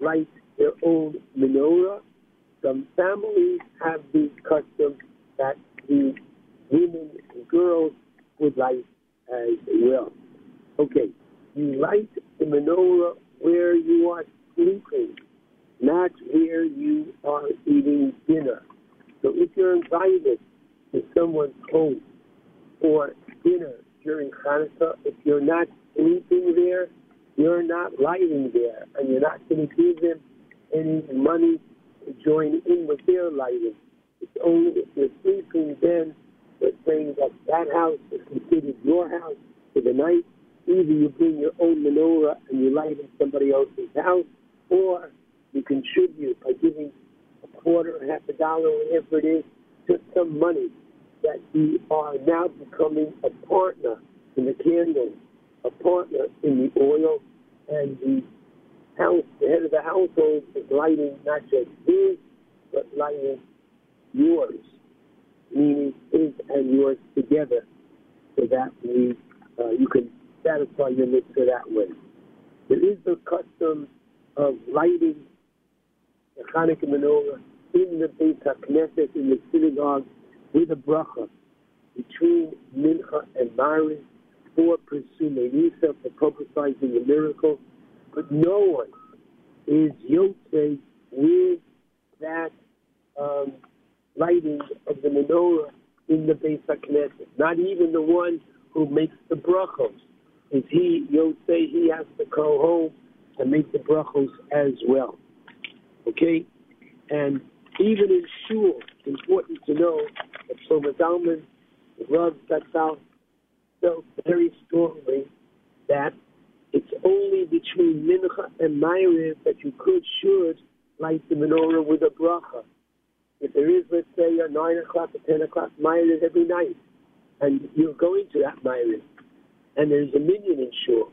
light 0.00 0.28
their 0.58 0.72
own 0.82 1.16
menorah. 1.38 2.00
Some 2.62 2.86
families 2.96 3.60
have 3.84 4.00
the 4.12 4.30
custom 4.42 4.96
that 5.36 5.56
the 5.88 6.14
women 6.70 7.10
and 7.34 7.48
girls 7.48 7.92
would 8.40 8.56
light 8.56 8.84
as 9.32 9.58
well. 9.82 10.12
Okay, 10.78 11.10
you 11.54 11.80
light 11.80 12.10
the 12.38 12.44
menorah 12.44 13.14
where 13.40 13.76
you 13.76 14.10
are 14.10 14.24
sleeping, 14.54 15.14
not 15.80 16.10
where 16.32 16.64
you 16.64 17.14
are 17.24 17.48
eating 17.66 18.12
dinner. 18.26 18.62
So 19.22 19.32
if 19.34 19.50
you're 19.56 19.76
invited 19.76 20.40
to 20.92 21.02
someone's 21.16 21.54
home 21.70 22.00
for 22.80 23.14
dinner 23.44 23.74
during 24.04 24.30
Hanukkah, 24.46 24.94
if 25.04 25.14
you're 25.24 25.40
not 25.40 25.66
sleeping 25.94 26.54
there, 26.54 26.88
you're 27.36 27.62
not 27.62 28.00
lighting 28.00 28.50
there, 28.52 28.86
and 28.96 29.08
you're 29.08 29.20
not 29.20 29.46
going 29.48 29.68
to 29.68 29.74
give 29.76 30.00
them 30.00 30.20
any 30.74 31.02
money 31.12 31.60
to 32.04 32.12
join 32.24 32.60
in 32.66 32.86
with 32.86 33.00
their 33.06 33.30
lighting. 33.30 33.74
It's 34.20 34.32
only 34.44 34.72
if 34.72 34.88
you're 34.96 35.08
sleeping 35.22 35.76
then 35.80 36.14
that 36.60 36.74
saying 36.86 37.14
that 37.18 37.30
that 37.46 37.72
house 37.72 37.98
is 38.10 38.20
considered 38.28 38.74
your 38.84 39.08
house 39.08 39.36
for 39.72 39.82
the 39.82 39.92
night. 39.92 40.24
Either 40.66 40.82
you 40.82 41.08
bring 41.16 41.38
your 41.38 41.52
own 41.60 41.84
menorah 41.84 42.36
and 42.50 42.60
you 42.60 42.74
light 42.74 42.98
in 42.98 43.08
somebody 43.18 43.52
else's 43.52 43.88
house, 43.96 44.26
or 44.68 45.10
you 45.52 45.62
contribute 45.62 46.38
by 46.42 46.52
giving 46.60 46.90
a 47.42 47.46
quarter, 47.60 48.00
half 48.10 48.20
a 48.28 48.32
dollar, 48.32 48.70
whatever 48.70 49.18
it 49.18 49.24
is, 49.24 49.44
some 50.14 50.38
money 50.38 50.68
that 51.22 51.40
you 51.52 51.80
are 51.90 52.14
now 52.26 52.48
becoming 52.48 53.12
a 53.24 53.30
partner 53.46 53.96
in 54.36 54.46
the 54.46 54.54
candle, 54.54 55.12
a 55.64 55.70
partner 55.70 56.26
in 56.42 56.58
the 56.58 56.80
oil, 56.80 57.18
and 57.68 57.98
the 58.00 58.22
house, 58.96 59.24
the 59.40 59.48
head 59.48 59.62
of 59.62 59.70
the 59.70 59.82
household 59.82 60.42
is 60.54 60.64
lighting 60.70 61.16
not 61.24 61.42
just 61.42 61.70
his, 61.86 62.16
but 62.72 62.86
lighting 62.96 63.40
yours, 64.12 64.60
meaning 65.54 65.94
his 66.12 66.32
and 66.50 66.70
yours 66.70 66.96
together, 67.14 67.66
so 68.36 68.46
that 68.46 68.70
we 68.84 69.16
uh, 69.58 69.70
you 69.70 69.88
can 69.88 70.10
satisfy 70.44 70.88
your 70.88 71.06
mitzvah 71.06 71.46
that 71.46 71.70
way. 71.70 71.86
There 72.68 72.78
is 72.78 72.98
the 73.04 73.18
custom 73.24 73.88
of 74.36 74.54
lighting 74.72 75.16
the 76.36 76.44
Hanukkah 76.54 76.84
menorah 76.84 77.40
in 77.74 78.00
the 78.00 78.08
Beit 78.08 78.42
HaKnesset, 78.44 79.14
in 79.14 79.30
the 79.30 79.40
synagogue, 79.52 80.04
with 80.52 80.70
a 80.70 80.74
bracha 80.74 81.28
between 81.96 82.52
Mincha 82.76 83.26
and 83.38 83.50
Mariv 83.50 84.00
for 84.54 84.76
Pesumei 84.90 85.52
Nisa, 85.52 85.94
for 86.02 86.32
publicizing 86.32 86.94
the 86.94 87.04
miracle. 87.06 87.58
But 88.14 88.30
no 88.30 88.58
one 88.58 88.88
is 89.66 89.92
Yotze 90.10 90.78
with 91.10 91.60
that 92.20 92.50
um, 93.20 93.52
lighting 94.16 94.60
of 94.86 94.96
the 95.02 95.08
menorah 95.08 95.70
in 96.08 96.26
the 96.26 96.34
Beit 96.34 96.66
HaKnesset. 96.66 97.26
Not 97.38 97.58
even 97.58 97.92
the 97.92 98.02
one 98.02 98.40
who 98.72 98.88
makes 98.88 99.14
the 99.28 99.36
brachos. 99.36 99.94
Is 100.50 100.64
he, 100.70 101.06
Yotze, 101.12 101.36
he 101.46 101.90
has 101.94 102.06
to 102.18 102.24
go 102.24 102.60
home 102.60 102.92
and 103.38 103.50
make 103.50 103.70
the 103.72 103.78
brachos 103.78 104.30
as 104.52 104.72
well. 104.88 105.18
Okay? 106.06 106.46
And 107.10 107.40
even 107.80 108.10
in 108.10 108.24
shul, 108.48 108.80
it's 108.98 109.20
important 109.20 109.58
to 109.66 109.74
know 109.74 110.00
that 110.48 110.56
Shlomo 110.68 110.92
Zalman, 110.96 111.42
the 111.98 112.04
Rav 112.10 112.34
Zatzal, 112.50 112.98
felt 113.80 114.04
very 114.26 114.50
strongly 114.66 115.26
that 115.88 116.12
it's 116.72 116.90
only 117.04 117.44
between 117.44 118.08
Mincha 118.08 118.50
and 118.60 118.82
Ma'ariv 118.82 119.36
that 119.44 119.60
you 119.60 119.72
could, 119.78 120.02
should, 120.20 120.58
light 120.98 121.26
the 121.28 121.34
menorah 121.34 121.84
with 121.86 122.02
a 122.02 122.10
bracha. 122.10 122.64
If 123.40 123.54
there 123.54 123.70
is, 123.70 123.84
let's 123.90 124.06
say, 124.16 124.38
a 124.44 124.50
9 124.50 124.78
o'clock 124.78 125.10
or 125.14 125.20
10 125.32 125.42
o'clock 125.42 125.70
Ma'ariv 125.80 126.22
every 126.22 126.44
night, 126.44 126.76
and 127.40 127.68
you're 127.74 127.94
going 127.94 128.26
to 128.32 128.42
that 128.42 128.62
Ma'ariv, 128.64 129.00
and 129.76 129.90
there's 129.90 130.12
a 130.14 130.18
minyan 130.18 130.58
in 130.58 130.70
shul, 130.84 131.12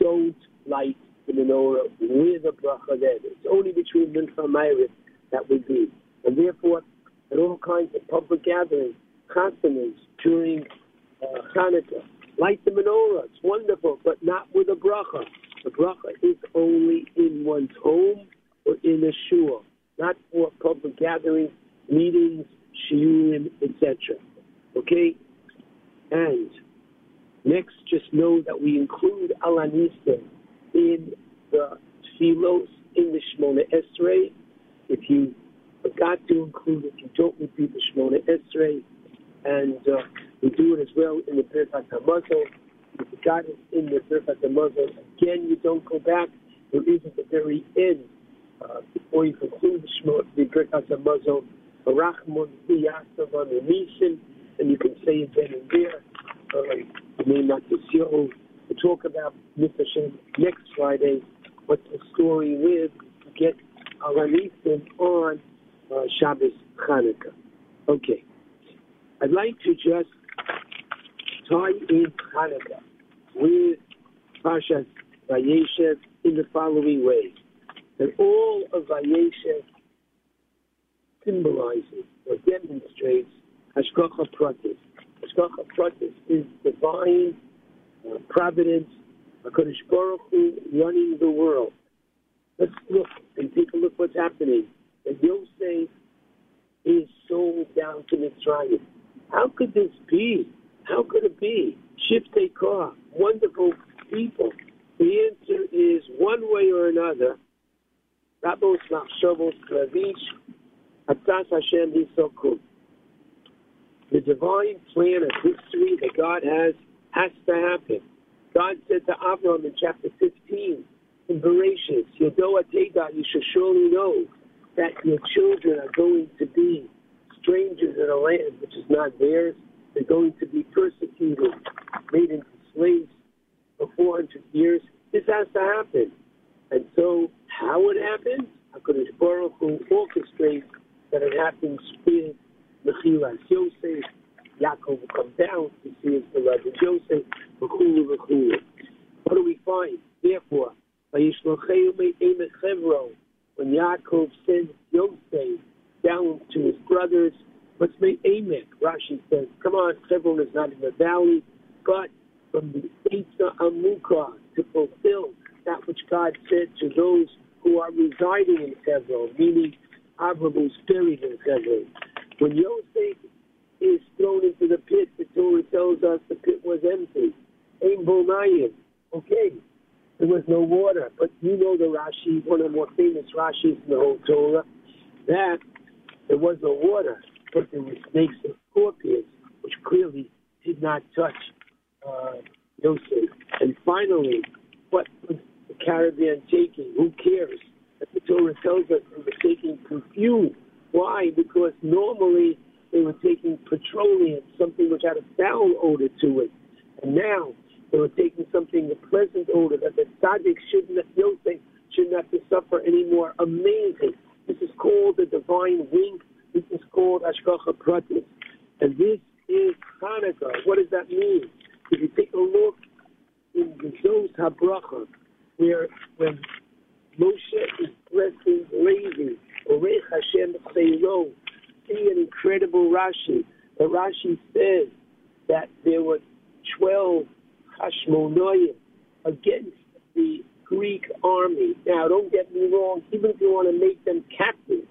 don't 0.00 0.36
light 0.66 0.96
the 1.26 1.32
menorah 1.32 1.88
with 2.00 2.44
a 2.44 2.50
bracha 2.50 2.98
there. 2.98 3.16
It's 3.22 3.46
only 3.50 3.72
between 3.72 4.12
Mincha 4.12 4.44
and 4.44 4.54
Ma'ariv 4.54 4.90
that 5.32 5.48
we 5.48 5.58
be. 5.58 5.90
And 6.24 6.36
therefore, 6.36 6.82
at 7.32 7.38
all 7.38 7.58
kinds 7.58 7.94
of 7.94 8.06
public 8.08 8.44
gatherings, 8.44 8.94
consonants 9.32 10.00
during 10.22 10.64
uh, 11.22 11.42
Hanukkah, 11.56 12.04
light 12.38 12.64
the 12.64 12.70
menorah. 12.70 13.24
It's 13.24 13.42
wonderful, 13.42 13.98
but 14.04 14.22
not 14.22 14.48
with 14.54 14.68
a 14.68 14.74
bracha. 14.74 15.24
The 15.64 15.70
bracha 15.70 16.12
is 16.22 16.36
only 16.54 17.06
in 17.16 17.44
one's 17.44 17.70
home 17.82 18.26
or 18.64 18.74
in 18.82 19.02
a 19.04 19.12
shul, 19.28 19.64
not 19.98 20.16
for 20.30 20.50
public 20.60 20.98
gatherings, 20.98 21.50
meetings, 21.88 22.46
shiurim, 22.90 23.50
etc. 23.62 24.16
Okay? 24.76 25.16
And 26.10 26.50
next, 27.44 27.74
just 27.88 28.12
know 28.12 28.42
that 28.46 28.60
we 28.60 28.78
include 28.78 29.32
Alanista 29.42 30.20
in 30.74 31.12
the 31.50 31.78
Tfilos, 32.20 32.68
in 32.96 33.12
the 33.12 33.20
Shemona 33.32 33.62
Esrei. 33.72 34.32
If 34.88 35.08
you 35.08 35.34
forgot 35.82 36.18
to 36.28 36.44
include 36.44 36.84
it, 36.86 36.94
you 36.96 37.10
don't 37.16 37.34
repeat 37.40 37.72
the 37.72 37.80
Shemona 37.92 38.18
Esrei. 38.28 38.82
And 39.44 39.78
uh, 39.88 40.02
we 40.42 40.50
do 40.50 40.74
it 40.74 40.80
as 40.80 40.88
well 40.96 41.20
in 41.26 41.36
the 41.36 41.42
Birkat 41.42 41.88
HaMazon. 41.90 42.22
If 42.94 43.00
you 43.00 43.06
forgot 43.16 43.44
it 43.44 43.58
in 43.72 43.86
the 43.86 44.00
Birkat 44.10 44.42
HaMazon. 44.42 44.90
Again, 45.20 45.48
you 45.48 45.56
don't 45.62 45.84
go 45.84 45.98
back. 45.98 46.28
There 46.72 46.82
is 46.82 47.00
at 47.04 47.16
the 47.16 47.24
very 47.30 47.64
end, 47.76 48.04
uh, 48.62 48.80
before 48.94 49.26
you 49.26 49.34
conclude 49.34 49.82
the 49.82 49.88
Shemona, 50.02 50.26
the 50.36 50.44
Birkat 50.44 50.88
HaMazon, 50.88 51.44
Barachmon 51.86 52.48
Biyasavan 52.68 53.50
Nisin, 53.68 54.18
and 54.58 54.70
you 54.70 54.78
can 54.78 54.94
say 55.04 55.26
it 55.26 55.30
then 55.34 55.60
and 55.60 55.70
there. 55.70 56.02
You 57.18 57.24
may 57.26 57.42
not 57.42 57.62
to 57.70 57.78
We'll 58.68 58.78
talk 58.80 59.04
about. 59.04 59.34
Shem 59.58 60.18
next 60.38 60.62
Friday. 60.76 61.20
What's 61.66 61.82
the 61.90 61.98
story 62.14 62.56
with 62.56 62.90
get 63.38 63.56
our 64.04 64.26
on 65.02 65.40
uh, 65.94 66.02
Shabbos 66.20 66.52
Chanukah. 66.88 67.32
Okay. 67.88 68.24
I'd 69.20 69.32
like 69.32 69.56
to 69.64 69.74
just 69.74 70.08
tie 71.50 71.70
in 71.88 72.06
Hanukkah 72.34 72.80
with 73.34 73.78
Parshas 74.44 74.86
Vayeshev 75.28 75.96
in 76.24 76.36
the 76.36 76.46
following 76.52 77.04
way. 77.04 77.34
That 77.98 78.14
all 78.18 78.64
of 78.72 78.84
Vayeshev 78.84 79.62
symbolizes 81.24 82.04
or 82.26 82.36
demonstrates 82.48 83.30
Hashgacha 83.76 84.26
Pratis. 84.38 84.76
Hashgacha 85.22 85.66
Pratis 85.76 86.12
is 86.28 86.44
divine 86.64 87.36
uh, 88.08 88.18
providence, 88.28 88.88
HaKadosh 89.44 89.88
Baruch 89.90 90.20
Hu 90.30 90.54
running 90.72 91.16
the 91.20 91.30
world. 91.30 91.72
Let's 92.58 92.72
look 92.90 93.06
and 93.36 93.52
take 93.54 93.72
a 93.74 93.76
look 93.76 93.92
what's 93.96 94.16
happening. 94.16 94.66
And 95.06 95.18
Yosef 95.20 95.88
is 96.84 97.08
sold 97.28 97.66
down 97.74 98.04
to 98.10 98.16
Mitzrayim. 98.16 98.80
How 99.30 99.48
could 99.48 99.74
this 99.74 99.90
be? 100.10 100.48
How 100.84 101.02
could 101.08 101.24
it 101.24 101.38
be? 101.40 101.78
Shiftei 102.10 102.52
Kor, 102.58 102.92
wonderful 103.12 103.72
people. 104.10 104.50
The 104.98 105.30
answer 105.30 105.64
is 105.72 106.02
one 106.18 106.40
way 106.42 106.70
or 106.72 106.88
another. 106.88 107.38
Rabos 108.44 108.76
Machshavos 108.90 109.54
Klavish, 109.70 110.12
Atas 111.08 111.46
Hashem. 111.50 111.94
The 114.10 114.20
divine 114.20 114.80
plan 114.92 115.22
of 115.22 115.30
history 115.42 115.96
that 116.00 116.10
God 116.16 116.42
has 116.44 116.74
has 117.12 117.30
to 117.46 117.54
happen. 117.54 118.00
God 118.54 118.76
said 118.88 119.06
to 119.06 119.12
Avram 119.12 119.64
in 119.64 119.74
chapter 119.80 120.08
15, 120.18 120.84
in 121.28 121.40
Bereshit, 121.40 122.06
Yodoa 122.20 122.64
Teda, 122.74 123.14
you 123.14 123.24
should 123.32 123.44
surely 123.54 123.90
know 123.90 124.24
that 124.76 124.92
your 125.04 125.18
children 125.34 125.78
are 125.80 125.90
going 125.96 126.28
to 126.38 126.46
be 126.46 126.88
strangers 127.40 127.96
in 127.96 128.10
a 128.10 128.16
land 128.16 128.60
which 128.60 128.74
is 128.74 128.84
not 128.88 129.18
theirs. 129.18 129.54
They're 129.94 130.04
going 130.04 130.32
to 130.40 130.46
be 130.46 130.62
persecuted, 130.62 131.52
made 132.12 132.30
into 132.30 132.46
slaves 132.74 133.10
for 133.78 133.88
400 133.96 134.42
years. 134.52 134.80
This 135.12 135.24
has 135.28 135.46
to 135.52 135.60
happen. 135.60 136.12
And 136.70 136.86
so, 136.96 137.30
how 137.48 137.90
it 137.90 137.96
happens? 138.00 138.48
HaKadosh 138.74 139.18
Baruch 139.18 139.52
Hu 139.60 139.78
orchestrates 139.90 140.64
that 141.10 141.22
it 141.22 141.38
happens 141.38 141.78
with 142.06 142.34
Mechiras 142.86 143.38
Yosef. 143.48 144.04
Yaakov 144.60 145.00
will 145.00 145.08
come 145.14 145.32
down 145.38 145.70
to 145.82 145.90
see 146.02 146.14
his 146.14 146.22
beloved 146.32 146.74
Joseph. 146.82 147.26
V'chulu 147.60 148.16
v'chulu. 148.16 148.56
What 149.24 149.34
do 149.34 149.44
we 149.44 149.60
find? 149.66 149.98
Therefore, 150.22 150.72
when 153.62 153.74
Yaakov 153.74 154.30
sends 154.44 154.72
Yosef 154.90 155.60
down 156.04 156.40
to 156.52 156.60
his 156.66 156.74
brothers, 156.88 157.32
let's 157.78 157.92
make 158.00 158.20
Amek. 158.24 158.66
Rashi 158.82 159.20
says, 159.30 159.46
come 159.62 159.74
on, 159.74 159.94
Hebron 160.10 160.40
is 160.40 160.52
not 160.52 160.72
in 160.72 160.80
the 160.80 160.90
valley, 160.98 161.44
but 161.86 162.08
from 162.50 162.72
the 162.72 162.90
Eitzah 163.10 163.56
Amukah 163.58 164.32
to 164.56 164.64
fulfill 164.72 165.30
that 165.64 165.86
which 165.86 166.00
God 166.10 166.36
said 166.50 166.74
to 166.80 166.88
those 166.96 167.28
who 167.62 167.78
are 167.78 167.92
residing 167.92 168.58
in 168.66 168.74
Hebron, 168.84 169.30
meaning 169.38 169.76
Abraham 170.20 170.54
was 170.54 170.72
buried 170.88 171.22
in 171.22 171.38
Hebron. 171.46 171.86
When 172.40 172.56
Yosef 172.56 173.16
is 173.80 174.00
thrown 174.16 174.44
into 174.44 174.66
the 174.66 174.78
pit, 174.78 175.08
the 175.18 175.24
Torah 175.36 175.62
tells 175.70 176.02
us 176.02 176.18
the 176.28 176.34
pit 176.34 176.60
was 176.64 176.80
empty. 176.82 177.32
Aim 177.82 178.08
Okay, 179.14 179.52
there 180.22 180.30
was 180.30 180.44
no 180.46 180.60
water. 180.60 181.10
But 181.18 181.30
you 181.40 181.56
know 181.56 181.76
the 181.76 181.86
Rashi, 181.86 182.46
one 182.46 182.60
of 182.60 182.70
the 182.70 182.76
more 182.76 182.86
famous 182.96 183.24
Rashis 183.36 183.82
in 183.82 183.90
the 183.90 183.96
whole 183.96 184.18
Torah, 184.24 184.62
that 185.26 185.58
there 186.28 186.38
was 186.38 186.58
no 186.62 186.78
water, 186.80 187.20
but 187.52 187.66
there 187.72 187.82
were 187.82 187.96
snakes 188.12 188.34
and 188.44 188.54
scorpions, 188.70 189.24
which 189.62 189.72
clearly 189.82 190.30
did 190.64 190.80
not 190.80 191.02
touch 191.16 191.34
uh. 192.08 192.34
And 193.60 193.76
finally, 193.84 194.42
what 194.90 195.06
was 195.28 195.38
the 195.68 195.74
caravan 195.84 196.42
taking? 196.50 196.94
Who 196.96 197.12
cares? 197.22 197.60
That 198.00 198.08
the 198.12 198.20
Torah 198.20 198.54
tells 198.62 198.84
us 198.90 199.02
they 199.10 199.22
were 199.22 199.38
taking 199.42 199.78
perfume. 199.88 200.54
Why? 200.90 201.30
Because 201.34 201.72
normally 201.82 202.58
they 202.92 203.00
were 203.00 203.14
taking 203.24 203.58
petroleum, 203.68 204.40
something 204.58 204.90
which 204.90 205.02
had 205.04 205.16
a 205.16 205.24
foul 205.36 205.74
odor 205.80 206.08
to 206.22 206.40
it. 206.40 206.50
And 207.02 207.14
now 207.14 207.54
they 207.92 207.98
were 207.98 208.08
taking 208.08 208.46
something, 208.50 208.90
a 208.90 209.06
pleasant 209.08 209.48
odor 209.54 209.76
that 209.76 209.94
the 209.96 210.04
tzaddik 210.20 210.56
shouldn't, 210.70 211.06
Yosef 211.14 211.60
shouldn't 211.94 212.16
have 212.16 212.30
to 212.30 212.40
suffer 212.48 212.80
anymore. 212.80 213.34
Amazing. 213.38 214.14
This 214.48 214.56
is 214.62 214.70
called 214.78 215.18
the 215.18 215.26
divine 215.26 215.86
wink. 215.92 216.22
This 216.54 216.64
is 216.70 216.80
called 216.90 217.22
Hashgacha 217.22 217.74
Pratis. 217.74 218.24
And 218.80 218.96
this 218.96 219.20
is 219.48 219.74
Hanukkah. 220.02 220.50
What 220.64 220.78
does 220.78 220.88
that 220.90 221.08
mean? 221.10 221.44
If 221.90 222.00
you 222.00 222.08
take 222.16 222.32
a 222.32 222.38
look 222.38 222.76
in 223.54 223.76
the 223.82 223.92
Zos 224.02 224.34
HaBracha, 224.36 225.06
where 225.58 225.88
when 226.16 226.40
Moshe 227.20 227.62
is 227.80 227.90
blessing 228.10 228.64
Levi, 228.72 229.34
Orech 229.70 230.00
Hashem 230.10 230.56
Chayro, 230.74 231.30
see 231.86 232.08
an 232.10 232.18
incredible 232.18 232.90
Rashi. 232.90 233.44
The 233.78 233.84
Rashi 233.84 234.38
says 234.54 234.88
that 235.48 235.68
there 235.84 236.02
were 236.02 236.18
12 236.78 237.26
Hashmonoyim 237.82 238.74
against 239.24 239.76
the 240.14 240.44
Greek 240.64 241.04
army. 241.22 241.74
Now, 241.86 242.08
don't 242.08 242.30
get 242.32 242.52
me 242.54 242.68
wrong, 242.72 243.02
even 243.12 243.30
if 243.30 243.40
you 243.40 243.52
want 243.52 243.68
to 243.68 243.78
make 243.78 244.02
them 244.04 244.24
captives, 244.36 244.88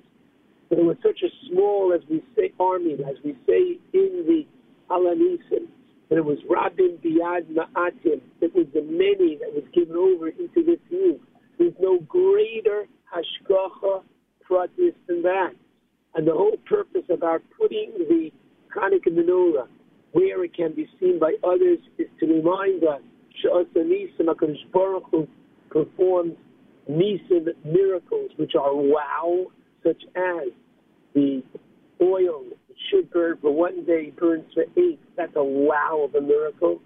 but 0.69 0.77
it 0.77 0.83
was 0.85 0.97
such 1.01 1.21
a 1.23 1.29
small, 1.49 1.93
as 1.93 2.01
we 2.09 2.23
say, 2.35 2.53
army, 2.59 2.93
as 2.93 3.15
we 3.23 3.35
say 3.47 3.79
in 3.93 4.25
the 4.27 4.45
Alanisim, 4.89 5.67
that 6.09 6.17
it 6.17 6.25
was 6.25 6.37
Rabin 6.49 6.97
Biad 7.03 7.47
Ma'atim. 7.47 8.21
It 8.41 8.53
was 8.53 8.67
the 8.73 8.83
many 8.83 9.37
that 9.37 9.53
was 9.53 9.63
given 9.73 9.95
over 9.95 10.29
into 10.29 10.63
this 10.65 10.79
youth. 10.89 11.21
There's 11.57 11.73
no 11.79 11.99
greater 11.99 12.85
hashgacha 13.11 14.03
pratis 14.49 14.93
than 15.07 15.21
that. 15.23 15.51
And 16.13 16.27
the 16.27 16.33
whole 16.33 16.57
purpose 16.67 17.05
about 17.09 17.41
putting 17.57 17.91
the 17.97 18.31
Hanukkah 18.75 19.09
menorah 19.09 19.67
where 20.13 20.43
it 20.43 20.55
can 20.55 20.73
be 20.73 20.87
seen 20.99 21.19
by 21.19 21.33
others 21.43 21.79
is 21.97 22.07
to 22.19 22.25
remind 22.25 22.83
us 22.83 23.01
Sha'asanisim 23.43 24.25
HaKadosh 24.25 24.71
Baruch 24.71 25.05
Hu 25.11 25.27
performs 25.69 26.33
nisim 26.89 27.47
miracles, 27.63 28.31
which 28.37 28.53
are 28.55 28.75
wow, 28.75 29.47
such 29.83 30.01
as 30.15 30.49
the 31.13 31.41
oil 32.01 32.43
should 32.89 33.09
burn 33.11 33.37
for 33.41 33.51
one 33.51 33.85
day, 33.85 34.11
burns 34.17 34.45
for 34.53 34.63
eight. 34.77 34.99
That's 35.15 35.33
a 35.35 35.43
wow 35.43 36.07
of 36.07 36.15
a 36.15 36.21
miracle. 36.21 36.81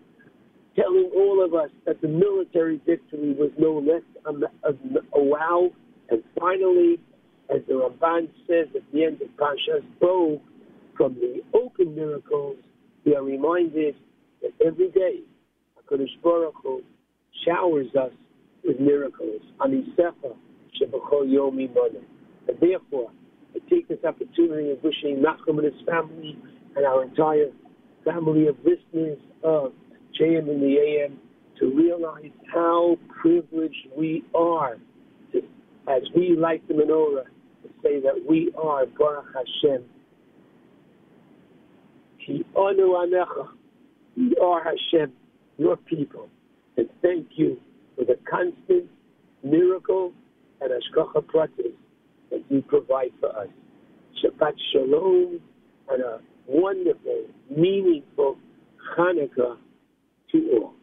Telling 0.75 1.09
all 1.15 1.43
of 1.43 1.53
us 1.53 1.69
that 1.85 2.01
the 2.01 2.07
military 2.07 2.81
victory 2.85 3.33
was 3.33 3.51
no 3.57 3.79
less 3.79 4.03
a, 4.25 4.69
a, 4.69 4.73
a 5.13 5.23
wow. 5.23 5.71
And 6.09 6.21
finally, 6.39 6.99
as 7.53 7.61
the 7.67 7.73
Ramban 7.73 8.27
says 8.47 8.67
at 8.75 8.81
the 8.91 9.05
end 9.05 9.21
of 9.21 9.29
Pashas 9.37 9.85
Bo, 10.01 10.41
from 10.97 11.15
the 11.15 11.41
open 11.57 11.95
miracles, 11.95 12.57
we 13.05 13.15
are 13.15 13.23
reminded 13.23 13.95
that 14.41 14.51
every 14.65 14.89
day, 14.89 15.19
HaKadosh 15.79 16.21
Baruch 16.23 16.55
Hu 16.63 16.81
showers 17.45 17.87
us 17.99 18.11
with 18.63 18.79
miracles. 18.79 19.41
Shebachol 19.61 21.25
Yomi 21.25 21.73
Mana. 21.73 22.03
And 22.47 22.59
therefore, 22.59 23.11
I 23.55 23.59
take 23.69 23.87
this 23.87 24.03
opportunity 24.03 24.71
of 24.71 24.83
wishing 24.83 25.23
Nachum 25.23 25.59
and 25.59 25.65
his 25.65 25.85
family 25.87 26.37
and 26.75 26.85
our 26.85 27.03
entire 27.03 27.51
family 28.03 28.47
of 28.47 28.57
listeners 28.65 29.17
of 29.43 29.71
JM 30.19 30.49
in 30.49 30.59
the 30.59 30.77
AM 30.77 31.17
to 31.59 31.73
realize 31.73 32.31
how 32.53 32.97
privileged 33.21 33.87
we 33.97 34.23
are 34.35 34.77
to, 35.31 35.41
as 35.87 36.01
we 36.15 36.35
like 36.37 36.67
the 36.67 36.73
menorah 36.73 37.23
to 37.23 37.69
say 37.81 38.01
that 38.01 38.13
we 38.27 38.51
are 38.61 38.85
Baruch 38.85 39.25
Hashem. 39.33 39.83
We 42.27 42.43
are 44.41 44.63
Hashem, 44.63 45.11
your 45.57 45.77
people. 45.77 46.29
And 46.77 46.89
thank 47.01 47.27
you 47.35 47.57
for 47.95 48.05
the 48.05 48.17
constant 48.29 48.89
miracle 49.43 50.11
and 50.61 50.71
ashkacha 50.71 51.23
pratis 51.25 51.73
that 52.31 52.43
you 52.49 52.61
provide 52.63 53.11
for 53.19 53.29
us. 53.37 53.47
Shabbat 54.23 54.53
Shalom 54.71 55.39
and 55.89 56.01
a 56.01 56.19
wonderful, 56.47 57.25
meaningful 57.55 58.37
Hanukkah 58.97 59.57
to 60.31 60.51
all. 60.53 60.73